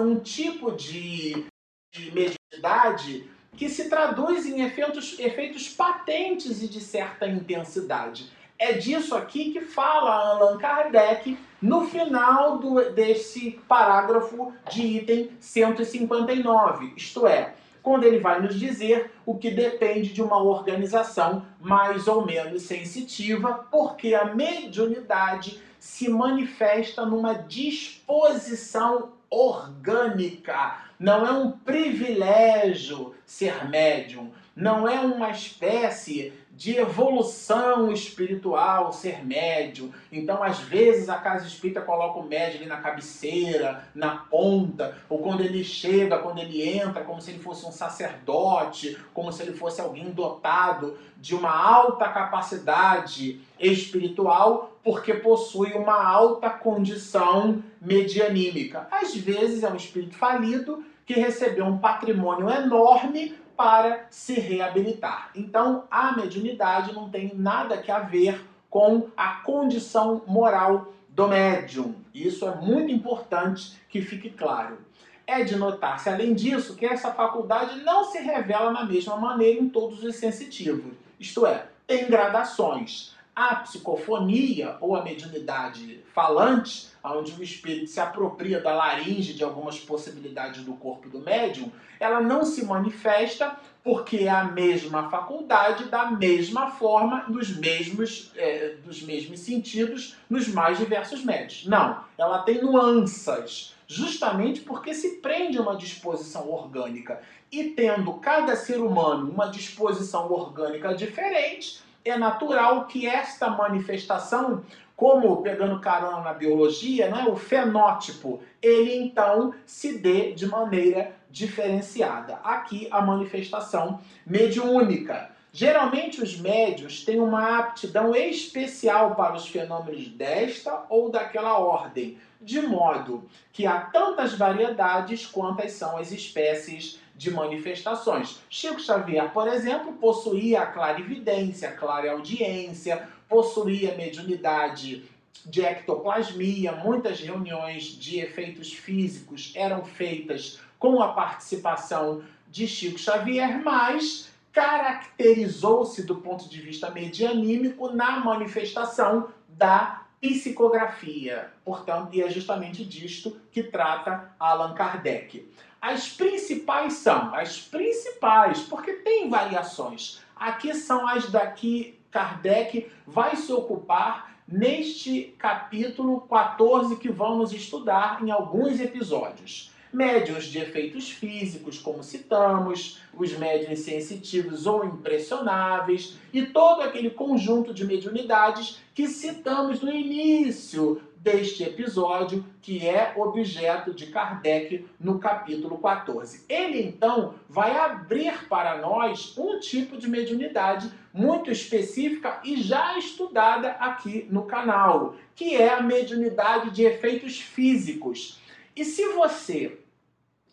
um 0.00 0.18
tipo 0.18 0.72
de, 0.72 1.46
de 1.92 2.12
mediunidade 2.12 3.28
que 3.56 3.68
se 3.68 3.88
traduz 3.88 4.46
em 4.46 4.62
efeitos, 4.62 5.18
efeitos 5.18 5.68
patentes 5.68 6.62
e 6.62 6.68
de 6.68 6.80
certa 6.80 7.26
intensidade. 7.26 8.30
É 8.58 8.72
disso 8.72 9.14
aqui 9.14 9.52
que 9.52 9.60
fala 9.60 10.14
Allan 10.14 10.58
Kardec 10.58 11.38
no 11.62 11.86
final 11.86 12.58
do, 12.58 12.90
desse 12.90 13.52
parágrafo 13.68 14.52
de 14.70 14.82
item 14.82 15.30
159, 15.38 16.94
isto 16.96 17.26
é, 17.26 17.54
quando 17.82 18.04
ele 18.04 18.18
vai 18.18 18.40
nos 18.40 18.58
dizer 18.58 19.12
o 19.24 19.36
que 19.36 19.50
depende 19.50 20.12
de 20.12 20.22
uma 20.22 20.42
organização 20.42 21.46
mais 21.60 22.06
ou 22.06 22.26
menos 22.26 22.62
sensitiva, 22.62 23.66
porque 23.70 24.14
a 24.14 24.34
mediunidade 24.34 25.60
se 25.78 26.08
manifesta 26.08 27.06
numa 27.06 27.34
disposição 27.34 29.17
orgânica. 29.30 30.78
Não 30.98 31.26
é 31.26 31.30
um 31.30 31.52
privilégio 31.52 33.14
ser 33.24 33.68
médium, 33.68 34.32
não 34.56 34.88
é 34.88 34.98
uma 35.00 35.30
espécie 35.30 36.32
de 36.58 36.76
evolução 36.76 37.92
espiritual, 37.92 38.92
ser 38.92 39.24
médium. 39.24 39.92
Então, 40.10 40.42
às 40.42 40.58
vezes, 40.58 41.08
a 41.08 41.14
casa 41.14 41.46
espírita 41.46 41.80
coloca 41.80 42.18
o 42.18 42.26
médium 42.26 42.58
ali 42.58 42.68
na 42.68 42.78
cabeceira, 42.78 43.84
na 43.94 44.16
ponta, 44.16 44.98
ou 45.08 45.20
quando 45.20 45.40
ele 45.40 45.62
chega, 45.62 46.18
quando 46.18 46.40
ele 46.40 46.68
entra, 46.68 47.04
como 47.04 47.22
se 47.22 47.30
ele 47.30 47.38
fosse 47.38 47.64
um 47.64 47.70
sacerdote, 47.70 48.98
como 49.14 49.32
se 49.32 49.40
ele 49.40 49.52
fosse 49.52 49.80
alguém 49.80 50.10
dotado 50.10 50.98
de 51.16 51.32
uma 51.32 51.56
alta 51.56 52.08
capacidade 52.08 53.40
espiritual, 53.60 54.76
porque 54.82 55.14
possui 55.14 55.74
uma 55.74 56.04
alta 56.04 56.50
condição 56.50 57.62
medianímica. 57.80 58.88
Às 58.90 59.14
vezes, 59.14 59.62
é 59.62 59.70
um 59.70 59.76
espírito 59.76 60.16
falido 60.16 60.84
que 61.06 61.14
recebeu 61.14 61.66
um 61.66 61.78
patrimônio 61.78 62.50
enorme 62.50 63.36
para 63.58 64.06
se 64.08 64.34
reabilitar. 64.34 65.30
Então, 65.34 65.82
a 65.90 66.12
mediunidade 66.12 66.94
não 66.94 67.10
tem 67.10 67.32
nada 67.34 67.76
que 67.76 67.90
a 67.90 67.98
ver 67.98 68.46
com 68.70 69.08
a 69.16 69.30
condição 69.40 70.22
moral 70.28 70.92
do 71.08 71.26
médium. 71.26 71.96
Isso 72.14 72.46
é 72.46 72.54
muito 72.54 72.92
importante 72.92 73.76
que 73.88 74.00
fique 74.00 74.30
claro. 74.30 74.78
É 75.26 75.42
de 75.42 75.56
notar-se, 75.56 76.08
além 76.08 76.34
disso, 76.34 76.76
que 76.76 76.86
essa 76.86 77.10
faculdade 77.10 77.82
não 77.82 78.04
se 78.04 78.18
revela 78.18 78.70
na 78.70 78.84
mesma 78.84 79.16
maneira 79.16 79.60
em 79.60 79.68
todos 79.68 80.04
os 80.04 80.14
sensitivos. 80.14 80.94
Isto 81.18 81.44
é, 81.44 81.66
tem 81.84 82.06
gradações. 82.06 83.12
A 83.40 83.54
psicofonia 83.54 84.76
ou 84.80 84.96
a 84.96 85.04
mediunidade 85.04 86.02
falante, 86.12 86.88
onde 87.04 87.30
o 87.38 87.40
espírito 87.40 87.86
se 87.86 88.00
apropria 88.00 88.60
da 88.60 88.74
laringe 88.74 89.32
de 89.32 89.44
algumas 89.44 89.78
possibilidades 89.78 90.64
do 90.64 90.72
corpo 90.72 91.08
do 91.08 91.20
médium, 91.20 91.70
ela 92.00 92.20
não 92.20 92.44
se 92.44 92.66
manifesta 92.66 93.56
porque 93.84 94.24
é 94.24 94.28
a 94.28 94.42
mesma 94.42 95.08
faculdade 95.08 95.84
da 95.84 96.10
mesma 96.10 96.72
forma, 96.72 97.26
nos 97.28 97.56
mesmos, 97.56 98.32
é, 98.34 98.74
dos 98.84 99.02
mesmos 99.02 99.38
sentidos, 99.38 100.16
nos 100.28 100.48
mais 100.48 100.76
diversos 100.76 101.24
médios. 101.24 101.64
Não, 101.64 102.02
ela 102.18 102.40
tem 102.40 102.60
nuances, 102.60 103.72
justamente 103.86 104.62
porque 104.62 104.92
se 104.92 105.18
prende 105.18 105.58
a 105.58 105.62
uma 105.62 105.76
disposição 105.76 106.50
orgânica. 106.50 107.22
E 107.52 107.66
tendo 107.70 108.14
cada 108.14 108.56
ser 108.56 108.80
humano 108.80 109.30
uma 109.30 109.46
disposição 109.46 110.28
orgânica 110.28 110.92
diferente, 110.92 111.86
é 112.10 112.18
natural 112.18 112.86
que 112.86 113.06
esta 113.06 113.50
manifestação, 113.50 114.62
como 114.96 115.42
pegando 115.42 115.80
carona 115.80 116.20
na 116.20 116.32
biologia, 116.32 117.08
né, 117.08 117.26
o 117.28 117.36
fenótipo, 117.36 118.40
ele 118.60 118.96
então 118.96 119.54
se 119.64 119.98
dê 119.98 120.32
de 120.32 120.46
maneira 120.46 121.12
diferenciada. 121.30 122.40
Aqui 122.42 122.88
a 122.90 123.00
manifestação 123.00 124.00
mediúnica. 124.26 125.30
Geralmente 125.52 126.22
os 126.22 126.38
médios 126.38 127.04
têm 127.04 127.20
uma 127.20 127.58
aptidão 127.58 128.14
especial 128.14 129.14
para 129.14 129.34
os 129.34 129.48
fenômenos 129.48 130.08
desta 130.08 130.84
ou 130.88 131.10
daquela 131.10 131.58
ordem, 131.58 132.18
de 132.40 132.60
modo 132.60 133.28
que 133.52 133.66
há 133.66 133.80
tantas 133.80 134.34
variedades 134.34 135.26
quantas 135.26 135.72
são 135.72 135.96
as 135.96 136.12
espécies 136.12 137.00
de 137.18 137.32
manifestações. 137.32 138.40
Chico 138.48 138.80
Xavier, 138.80 139.30
por 139.32 139.48
exemplo, 139.48 139.92
possuía 139.94 140.62
a 140.62 140.66
clarividência, 140.66 141.68
a 141.68 141.72
clareaudiência, 141.72 143.08
possuía 143.28 143.96
mediunidade 143.96 145.04
de 145.44 145.62
ectoplasmia, 145.62 146.72
muitas 146.72 147.20
reuniões 147.20 147.84
de 147.84 148.20
efeitos 148.20 148.72
físicos 148.72 149.52
eram 149.54 149.84
feitas 149.84 150.60
com 150.78 151.02
a 151.02 151.08
participação 151.08 152.22
de 152.48 152.66
Chico 152.68 152.98
Xavier, 152.98 153.62
mas 153.62 154.30
caracterizou-se 154.52 156.04
do 156.04 156.16
ponto 156.16 156.48
de 156.48 156.60
vista 156.60 156.90
medianímico 156.90 157.90
na 157.90 158.20
manifestação 158.20 159.28
da 159.48 160.04
psicografia. 160.20 161.50
Portanto, 161.64 162.14
e 162.14 162.22
é 162.22 162.30
justamente 162.30 162.84
disto 162.84 163.40
que 163.52 163.62
trata 163.62 164.32
Allan 164.38 164.74
Kardec. 164.74 165.48
As 165.80 166.08
principais 166.08 166.94
são, 166.94 167.34
as 167.34 167.58
principais, 167.60 168.60
porque 168.60 168.94
tem 168.94 169.28
variações. 169.28 170.20
Aqui 170.34 170.74
são 170.74 171.06
as 171.06 171.30
daqui 171.30 171.98
Kardec 172.10 172.90
vai 173.06 173.36
se 173.36 173.52
ocupar 173.52 174.38
neste 174.46 175.34
capítulo 175.38 176.22
14 176.22 176.96
que 176.96 177.10
vamos 177.10 177.52
estudar 177.52 178.22
em 178.22 178.30
alguns 178.30 178.80
episódios. 178.80 179.70
Médiuns 179.92 180.44
de 180.44 180.58
efeitos 180.58 181.10
físicos, 181.10 181.78
como 181.78 182.02
citamos, 182.02 183.00
os 183.14 183.32
médiuns 183.38 183.80
sensitivos 183.80 184.66
ou 184.66 184.84
impressionáveis 184.84 186.18
e 186.32 186.44
todo 186.44 186.82
aquele 186.82 187.10
conjunto 187.10 187.72
de 187.72 187.86
mediunidades 187.86 188.80
que 188.94 189.06
citamos 189.06 189.80
no 189.80 189.90
início 189.90 191.00
deste 191.20 191.62
episódio, 191.62 192.44
que 192.62 192.86
é 192.86 193.12
objeto 193.16 193.92
de 193.92 194.06
Kardec 194.06 194.86
no 194.98 195.18
capítulo 195.18 195.78
14. 195.78 196.44
Ele 196.48 196.82
então 196.82 197.34
vai 197.48 197.76
abrir 197.76 198.48
para 198.48 198.78
nós 198.78 199.36
um 199.36 199.58
tipo 199.58 199.96
de 199.96 200.08
mediunidade 200.08 200.92
muito 201.12 201.50
específica 201.50 202.40
e 202.44 202.60
já 202.62 202.98
estudada 202.98 203.70
aqui 203.72 204.26
no 204.30 204.44
canal, 204.44 205.16
que 205.34 205.56
é 205.56 205.74
a 205.74 205.82
mediunidade 205.82 206.70
de 206.70 206.84
efeitos 206.84 207.40
físicos. 207.40 208.40
E 208.76 208.84
se 208.84 209.06
você 209.08 209.78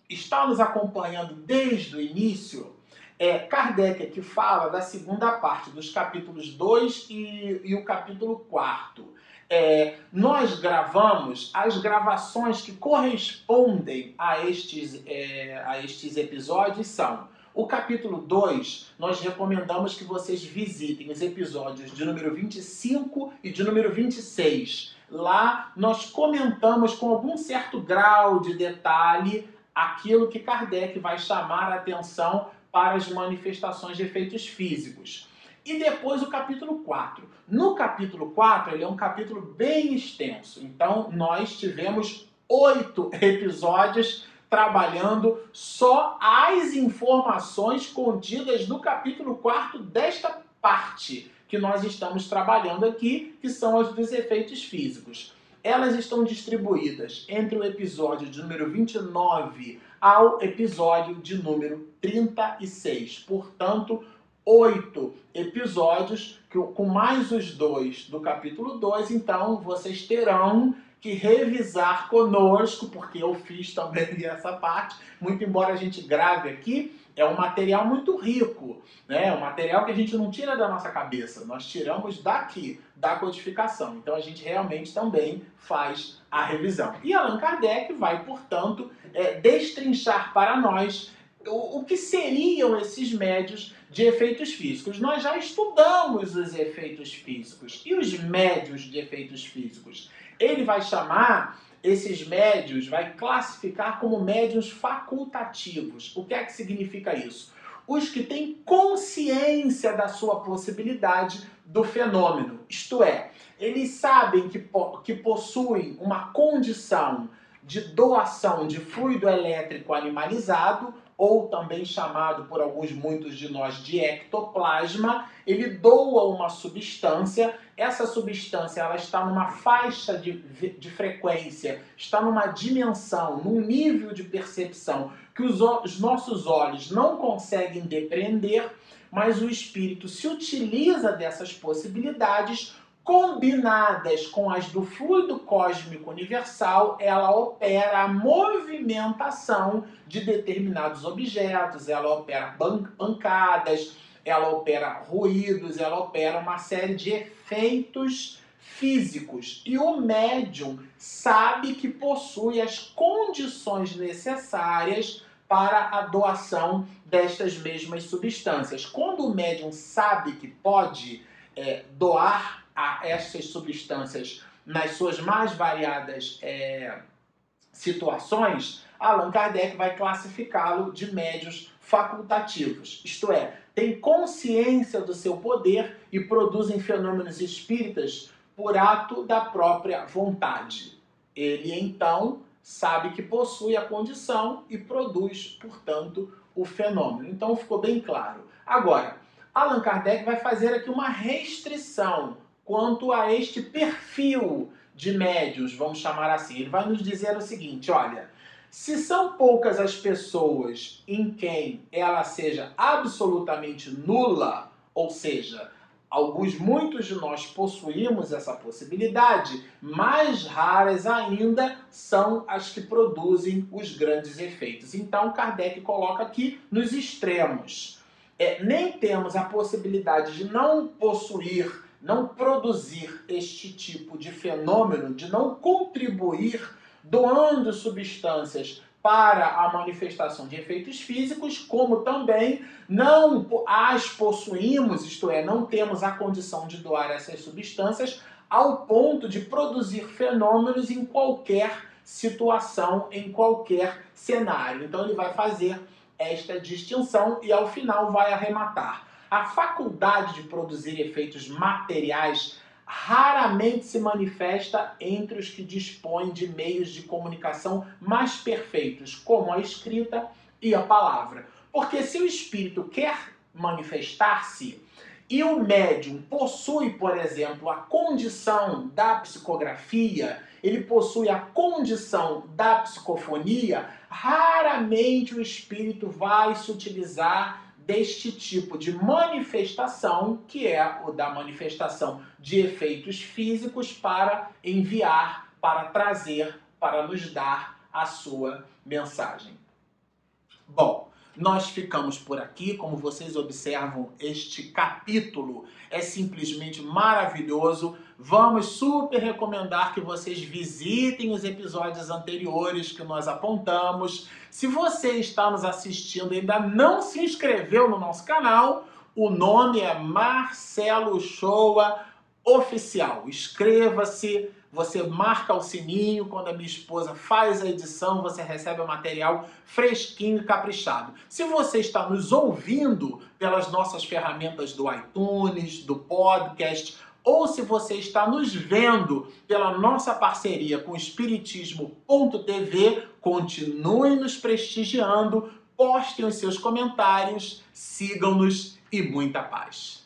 está 0.09 0.47
nos 0.47 0.59
acompanhando 0.59 1.35
desde 1.35 1.95
o 1.95 2.01
início, 2.01 2.75
é, 3.17 3.39
Kardec 3.39 4.03
aqui 4.03 4.21
fala 4.21 4.69
da 4.69 4.81
segunda 4.81 5.31
parte, 5.33 5.69
dos 5.69 5.89
capítulos 5.89 6.53
2 6.53 7.07
e, 7.09 7.61
e 7.63 7.75
o 7.75 7.83
capítulo 7.85 8.39
4. 8.49 9.14
É, 9.49 9.97
nós 10.11 10.59
gravamos 10.59 11.51
as 11.53 11.77
gravações 11.77 12.61
que 12.61 12.71
correspondem 12.71 14.15
a 14.17 14.43
estes, 14.45 15.01
é, 15.05 15.61
a 15.65 15.83
estes 15.83 16.17
episódios 16.17 16.87
são 16.87 17.27
o 17.55 17.65
capítulo 17.65 18.17
2, 18.17 18.91
nós 18.99 19.21
recomendamos 19.21 19.95
que 19.95 20.03
vocês 20.03 20.43
visitem 20.43 21.09
os 21.09 21.21
episódios 21.21 21.89
de 21.95 22.03
número 22.03 22.35
25 22.35 23.31
e 23.41 23.49
de 23.49 23.63
número 23.63 23.93
26. 23.93 24.93
Lá 25.09 25.71
nós 25.73 26.05
comentamos 26.07 26.95
com 26.95 27.09
algum 27.11 27.37
certo 27.37 27.79
grau 27.79 28.41
de 28.41 28.55
detalhe 28.55 29.47
aquilo 29.73 30.27
que 30.27 30.39
Kardec 30.39 30.99
vai 30.99 31.17
chamar 31.17 31.71
a 31.71 31.75
atenção 31.75 32.49
para 32.73 32.95
as 32.95 33.07
manifestações 33.07 33.95
de 33.95 34.03
efeitos 34.03 34.45
físicos. 34.45 35.29
E 35.65 35.79
depois 35.79 36.21
o 36.21 36.27
capítulo 36.27 36.79
4. 36.79 37.27
No 37.47 37.73
capítulo 37.73 38.29
4, 38.29 38.75
ele 38.75 38.83
é 38.83 38.87
um 38.87 38.95
capítulo 38.95 39.41
bem 39.41 39.95
extenso. 39.95 40.63
Então, 40.63 41.09
nós 41.11 41.57
tivemos 41.57 42.29
oito 42.47 43.09
episódios 43.19 44.27
trabalhando 44.47 45.39
só 45.51 46.19
as 46.21 46.73
informações 46.73 47.87
contidas 47.87 48.67
no 48.67 48.79
capítulo 48.79 49.37
4 49.37 49.79
desta 49.79 50.39
parte 50.61 51.31
que 51.47 51.57
nós 51.57 51.83
estamos 51.83 52.27
trabalhando 52.27 52.85
aqui, 52.85 53.35
que 53.41 53.49
são 53.49 53.79
as 53.79 53.93
dos 53.93 54.11
efeitos 54.11 54.63
físicos. 54.63 55.33
Elas 55.63 55.95
estão 55.95 56.23
distribuídas 56.23 57.25
entre 57.27 57.57
o 57.57 57.63
episódio 57.63 58.27
de 58.27 58.39
número 58.39 58.69
29 58.69 59.79
ao 59.99 60.39
episódio 60.41 61.15
de 61.15 61.41
número 61.41 61.87
36. 61.99 63.25
Portanto, 63.27 64.03
oito 64.45 65.15
episódios, 65.33 66.39
que, 66.49 66.57
com 66.57 66.85
mais 66.85 67.31
os 67.31 67.51
dois 67.51 68.07
do 68.09 68.19
capítulo 68.19 68.77
2, 68.77 69.11
então 69.11 69.59
vocês 69.61 70.07
terão 70.07 70.75
que 71.01 71.13
revisar 71.13 72.09
conosco, 72.09 72.87
porque 72.87 73.21
eu 73.21 73.33
fiz 73.35 73.73
também 73.73 74.17
essa 74.25 74.53
parte, 74.53 74.95
muito 75.19 75.43
embora 75.43 75.73
a 75.73 75.75
gente 75.75 76.01
grave 76.01 76.49
aqui, 76.49 76.99
é 77.15 77.25
um 77.25 77.35
material 77.35 77.85
muito 77.85 78.17
rico, 78.17 78.81
né? 79.07 79.27
É 79.27 79.33
um 79.33 79.39
material 79.39 79.85
que 79.85 79.91
a 79.91 79.95
gente 79.95 80.17
não 80.17 80.29
tira 80.29 80.57
da 80.57 80.67
nossa 80.67 80.89
cabeça, 80.89 81.45
nós 81.45 81.65
tiramos 81.65 82.21
daqui, 82.21 82.81
da 82.95 83.15
codificação. 83.15 83.95
Então 83.95 84.15
a 84.15 84.19
gente 84.19 84.43
realmente 84.43 84.93
também 84.93 85.43
faz 85.57 86.21
a 86.29 86.43
revisão. 86.43 86.93
E 87.03 87.13
Allan 87.13 87.37
Kardec 87.37 87.93
vai, 87.93 88.23
portanto, 88.25 88.91
é, 89.13 89.39
destrinchar 89.39 90.33
para 90.33 90.59
nós 90.59 91.13
o, 91.47 91.83
que 91.83 91.97
seriam 91.97 92.77
esses 92.79 93.13
médios 93.13 93.73
de 93.89 94.03
efeitos 94.03 94.53
físicos. 94.53 94.99
Nós 94.99 95.23
já 95.23 95.37
estudamos 95.37 96.35
os 96.35 96.55
efeitos 96.55 97.13
físicos 97.13 97.81
e 97.85 97.93
os 97.93 98.17
médios 98.19 98.81
de 98.81 98.99
efeitos 98.99 99.45
físicos. 99.45 100.09
Ele 100.39 100.63
vai 100.63 100.81
chamar 100.81 101.61
esses 101.83 102.27
médios, 102.27 102.87
vai 102.87 103.13
classificar 103.13 103.99
como 103.99 104.19
médios 104.19 104.69
facultativos. 104.69 106.15
O 106.15 106.25
que 106.25 106.33
é 106.33 106.43
que 106.43 106.53
significa 106.53 107.15
isso? 107.15 107.53
Os 107.87 108.09
que 108.09 108.23
têm 108.23 108.55
consciência 108.65 109.93
da 109.93 110.07
sua 110.07 110.39
possibilidade 110.39 111.47
do 111.63 111.83
fenômeno. 111.83 112.59
Isto 112.67 113.03
é, 113.03 113.29
eles 113.59 113.91
sabem 113.91 114.49
que, 114.49 114.67
que 115.03 115.13
possuem 115.13 115.97
uma 116.01 116.31
condição 116.31 117.29
de 117.63 117.81
doação 117.81 118.67
de 118.67 118.79
fluido 118.79 119.27
elétrico 119.27 119.93
animalizado 119.93 120.93
ou 121.17 121.47
também 121.47 121.85
chamado 121.85 122.45
por 122.45 122.61
alguns 122.61 122.91
muitos 122.91 123.37
de 123.37 123.51
nós 123.51 123.83
de 123.83 123.99
ectoplasma, 123.99 125.29
ele 125.47 125.69
doa 125.69 126.23
uma 126.23 126.49
substância, 126.49 127.57
essa 127.77 128.05
substância 128.05 128.81
ela 128.81 128.95
está 128.95 129.25
numa 129.25 129.49
faixa 129.49 130.17
de, 130.17 130.33
de 130.33 130.89
frequência, 130.89 131.81
está 131.95 132.21
numa 132.21 132.47
dimensão, 132.47 133.37
num 133.37 133.61
nível 133.61 134.13
de 134.13 134.23
percepção 134.23 135.13
que 135.33 135.43
os, 135.43 135.61
os 135.61 135.99
nossos 135.99 136.47
olhos 136.47 136.91
não 136.91 137.17
conseguem 137.17 137.83
depreender, 137.83 138.69
mas 139.11 139.41
o 139.41 139.49
espírito 139.49 140.09
se 140.09 140.27
utiliza 140.27 141.11
dessas 141.11 141.53
possibilidades 141.53 142.75
combinadas 143.05 144.25
com 144.25 144.49
as 144.49 144.69
do 144.69 144.83
fluido 144.83 145.37
cósmico 145.37 146.09
universal, 146.09 146.97
ela 146.99 147.29
opera 147.29 148.01
a 148.01 148.07
movimentação 148.07 149.85
de 150.07 150.21
determinados 150.21 151.05
objetos, 151.05 151.87
ela 151.87 152.11
opera 152.11 152.55
pancadas, 152.97 153.95
ela 154.25 154.49
opera 154.49 155.03
ruídos, 155.07 155.77
ela 155.77 155.99
opera 155.99 156.39
uma 156.39 156.57
série 156.57 156.95
de 156.95 157.11
efeitos 157.11 158.41
físicos. 158.59 159.61
E 159.67 159.77
o 159.77 159.97
médium 159.97 160.79
sabe 160.97 161.75
que 161.75 161.87
possui 161.87 162.59
as 162.59 162.79
condições 162.79 163.95
necessárias 163.95 165.23
para 165.47 165.89
a 165.89 166.01
doação 166.01 166.87
destas 167.05 167.55
mesmas 167.55 168.05
substâncias. 168.05 168.83
Quando 168.83 169.27
o 169.27 169.33
médium 169.33 169.71
sabe 169.71 170.31
que 170.37 170.47
pode 170.47 171.23
é, 171.55 171.85
doar 171.91 172.64
a 172.75 172.99
essas 173.03 173.45
substâncias 173.45 174.43
nas 174.65 174.91
suas 174.91 175.19
mais 175.19 175.53
variadas 175.53 176.39
é, 176.41 176.99
situações, 177.71 178.83
Allan 178.99 179.31
Kardec 179.31 179.77
vai 179.77 179.95
classificá-lo 179.95 180.91
de 180.91 181.13
médios 181.13 181.71
facultativos, 181.79 183.01
isto 183.05 183.31
é, 183.31 183.59
tem 183.75 183.99
consciência 183.99 185.01
do 185.01 185.13
seu 185.13 185.37
poder 185.37 185.97
e 186.11 186.19
produzem 186.19 186.79
fenômenos 186.79 187.41
espíritas 187.41 188.31
por 188.55 188.77
ato 188.77 189.23
da 189.23 189.41
própria 189.41 190.05
vontade. 190.05 190.97
Ele 191.35 191.77
então 191.77 192.39
sabe 192.63 193.11
que 193.11 193.21
possui 193.21 193.75
a 193.75 193.85
condição 193.85 194.63
e 194.69 194.77
produz, 194.77 195.57
portanto, 195.61 196.33
o 196.55 196.63
fenômeno. 196.63 197.29
Então 197.29 197.55
ficou 197.55 197.79
bem 197.79 197.99
claro. 197.99 198.47
Agora, 198.65 199.17
Allan 199.53 199.81
Kardec 199.81 200.23
vai 200.23 200.37
fazer 200.37 200.73
aqui 200.73 200.89
uma 200.89 201.09
restrição 201.09 202.37
quanto 202.65 203.13
a 203.13 203.31
este 203.31 203.61
perfil 203.61 204.69
de 204.95 205.15
médios, 205.17 205.73
vamos 205.73 205.99
chamar 205.99 206.31
assim. 206.31 206.55
Ele 206.55 206.69
vai 206.69 206.89
nos 206.89 207.01
dizer 207.01 207.37
o 207.37 207.41
seguinte: 207.41 207.91
olha, 207.91 208.29
se 208.69 208.97
são 208.97 209.33
poucas 209.33 209.79
as 209.79 209.95
pessoas 209.95 211.03
em 211.07 211.31
quem 211.31 211.83
ela 211.91 212.23
seja 212.23 212.73
absolutamente 212.75 213.89
nula, 213.89 214.71
ou 214.93 215.09
seja, 215.09 215.71
alguns, 216.09 216.57
muitos 216.57 217.05
de 217.05 217.15
nós 217.15 217.45
possuímos 217.45 218.33
essa 218.33 218.53
possibilidade, 218.53 219.63
mais 219.81 220.45
raras 220.45 221.05
ainda 221.05 221.77
são 221.89 222.43
as 222.47 222.69
que 222.69 222.81
produzem 222.81 223.67
os 223.71 223.95
grandes 223.95 224.39
efeitos. 224.39 224.93
Então, 224.93 225.33
Kardec 225.33 225.81
coloca 225.81 226.23
aqui 226.23 226.59
nos 226.71 226.93
extremos. 226.93 227.99
É, 228.37 228.61
nem 228.61 228.91
temos 228.93 229.35
a 229.35 229.43
possibilidade 229.43 230.35
de 230.35 230.43
não 230.45 230.87
possuir 230.87 231.84
não 232.05 232.27
produzir 232.27 233.25
este 233.27 233.73
tipo 233.73 234.15
de 234.15 234.31
fenômeno, 234.31 235.15
de 235.15 235.27
não 235.27 235.55
contribuir 235.55 236.61
doando 237.03 237.73
substâncias 237.73 238.79
para 239.01 239.47
a 239.47 239.73
manifestação 239.73 240.47
de 240.47 240.55
efeitos 240.55 241.01
físicos, 241.01 241.57
como 241.57 242.01
também 242.01 242.63
não 242.87 243.47
as 243.65 244.07
possuímos, 244.07 245.03
isto 245.03 245.31
é, 245.31 245.43
não 245.43 245.65
temos 245.65 246.03
a 246.03 246.11
condição 246.11 246.67
de 246.67 246.77
doar 246.77 247.09
essas 247.09 247.39
substâncias 247.39 248.21
ao 248.47 248.85
ponto 248.85 249.27
de 249.27 249.39
produzir 249.39 250.05
fenômenos 250.05 250.91
em 250.91 251.03
qualquer 251.05 251.85
situação, 252.03 253.07
em 253.11 253.31
qualquer 253.31 254.05
cenário. 254.13 254.85
Então 254.85 255.05
ele 255.05 255.15
vai 255.15 255.33
fazer 255.33 255.81
esta 256.19 256.59
distinção 256.59 257.39
e 257.41 257.51
ao 257.51 257.67
final 257.67 258.11
vai 258.11 258.31
arrematar. 258.31 259.07
A 259.35 259.43
faculdade 259.43 260.35
de 260.35 260.43
produzir 260.43 260.97
efeitos 260.97 261.49
materiais 261.49 262.57
raramente 262.85 263.83
se 263.83 263.99
manifesta 263.99 264.95
entre 264.97 265.37
os 265.37 265.49
que 265.49 265.61
dispõem 265.61 266.31
de 266.31 266.47
meios 266.47 266.87
de 266.87 267.01
comunicação 267.01 267.85
mais 267.99 268.37
perfeitos, 268.37 269.13
como 269.13 269.51
a 269.51 269.59
escrita 269.59 270.25
e 270.61 270.73
a 270.73 270.81
palavra. 270.81 271.49
Porque 271.69 272.01
se 272.01 272.17
o 272.17 272.25
espírito 272.25 272.85
quer 272.85 273.33
manifestar-se 273.53 274.81
e 275.29 275.43
o 275.43 275.59
médium 275.59 276.21
possui, 276.21 276.91
por 276.91 277.17
exemplo, 277.17 277.69
a 277.69 277.75
condição 277.75 278.87
da 278.95 279.15
psicografia, 279.15 280.41
ele 280.63 280.85
possui 280.85 281.27
a 281.27 281.39
condição 281.39 282.45
da 282.55 282.75
psicofonia, 282.75 283.89
raramente 284.09 285.35
o 285.35 285.41
espírito 285.41 286.07
vai 286.07 286.55
se 286.55 286.71
utilizar 286.71 287.64
deste 287.85 288.31
tipo 288.31 288.77
de 288.77 288.91
manifestação, 288.91 290.41
que 290.47 290.67
é 290.67 291.01
o 291.05 291.11
da 291.11 291.29
manifestação 291.29 292.21
de 292.39 292.59
efeitos 292.59 293.21
físicos, 293.21 293.93
para 293.93 294.49
enviar, 294.63 295.53
para 295.61 295.85
trazer, 295.85 296.59
para 296.79 297.07
nos 297.07 297.31
dar 297.31 297.87
a 297.93 298.05
sua 298.05 298.65
mensagem. 298.85 299.57
Bom, 300.67 301.11
nós 301.37 301.69
ficamos 301.69 302.17
por 302.17 302.39
aqui. 302.39 302.75
Como 302.75 302.97
vocês 302.97 303.35
observam, 303.35 304.09
este 304.19 304.63
capítulo 304.63 305.65
é 305.89 306.01
simplesmente 306.01 306.81
maravilhoso. 306.81 307.97
Vamos 308.17 308.67
super 308.67 309.21
recomendar 309.21 309.93
que 309.93 310.01
vocês 310.01 310.39
visitem 310.39 311.31
os 311.31 311.43
episódios 311.43 312.09
anteriores 312.09 312.91
que 312.91 313.03
nós 313.03 313.27
apontamos. 313.27 314.29
Se 314.49 314.67
você 314.67 315.11
está 315.13 315.51
nos 315.51 315.65
assistindo 315.65 316.33
e 316.33 316.39
ainda 316.39 316.59
não 316.59 317.01
se 317.01 317.19
inscreveu 317.19 317.89
no 317.89 317.99
nosso 317.99 318.25
canal, 318.25 318.87
o 319.15 319.29
nome 319.29 319.81
é 319.81 319.97
Marcelo 319.99 321.19
Shoa 321.19 322.05
Oficial. 322.43 323.23
Inscreva-se 323.27 324.49
você 324.75 325.01
marca 325.01 325.53
o 325.53 325.61
sininho, 325.61 326.25
quando 326.25 326.49
a 326.49 326.53
minha 326.53 326.67
esposa 326.67 327.15
faz 327.15 327.61
a 327.61 327.67
edição, 327.67 328.21
você 328.21 328.43
recebe 328.43 328.81
o 328.81 328.87
material 328.87 329.47
fresquinho 329.65 330.41
e 330.41 330.43
caprichado. 330.43 331.13
Se 331.29 331.45
você 331.45 331.79
está 331.79 332.09
nos 332.09 332.33
ouvindo 332.33 333.21
pelas 333.39 333.71
nossas 333.71 334.03
ferramentas 334.03 334.73
do 334.73 334.91
iTunes, 334.91 335.83
do 335.83 335.95
podcast, 335.95 336.97
ou 337.23 337.47
se 337.47 337.61
você 337.61 337.93
está 337.95 338.27
nos 338.27 338.53
vendo 338.53 339.31
pela 339.47 339.77
nossa 339.77 340.13
parceria 340.13 340.77
com 340.77 340.93
Espiritismo.tv, 340.93 343.07
continue 343.21 344.17
nos 344.17 344.35
prestigiando, 344.35 345.49
postem 345.77 346.25
os 346.25 346.35
seus 346.35 346.57
comentários, 346.57 347.63
sigam-nos 347.73 348.77
e 348.91 349.01
muita 349.01 349.41
paz. 349.41 350.04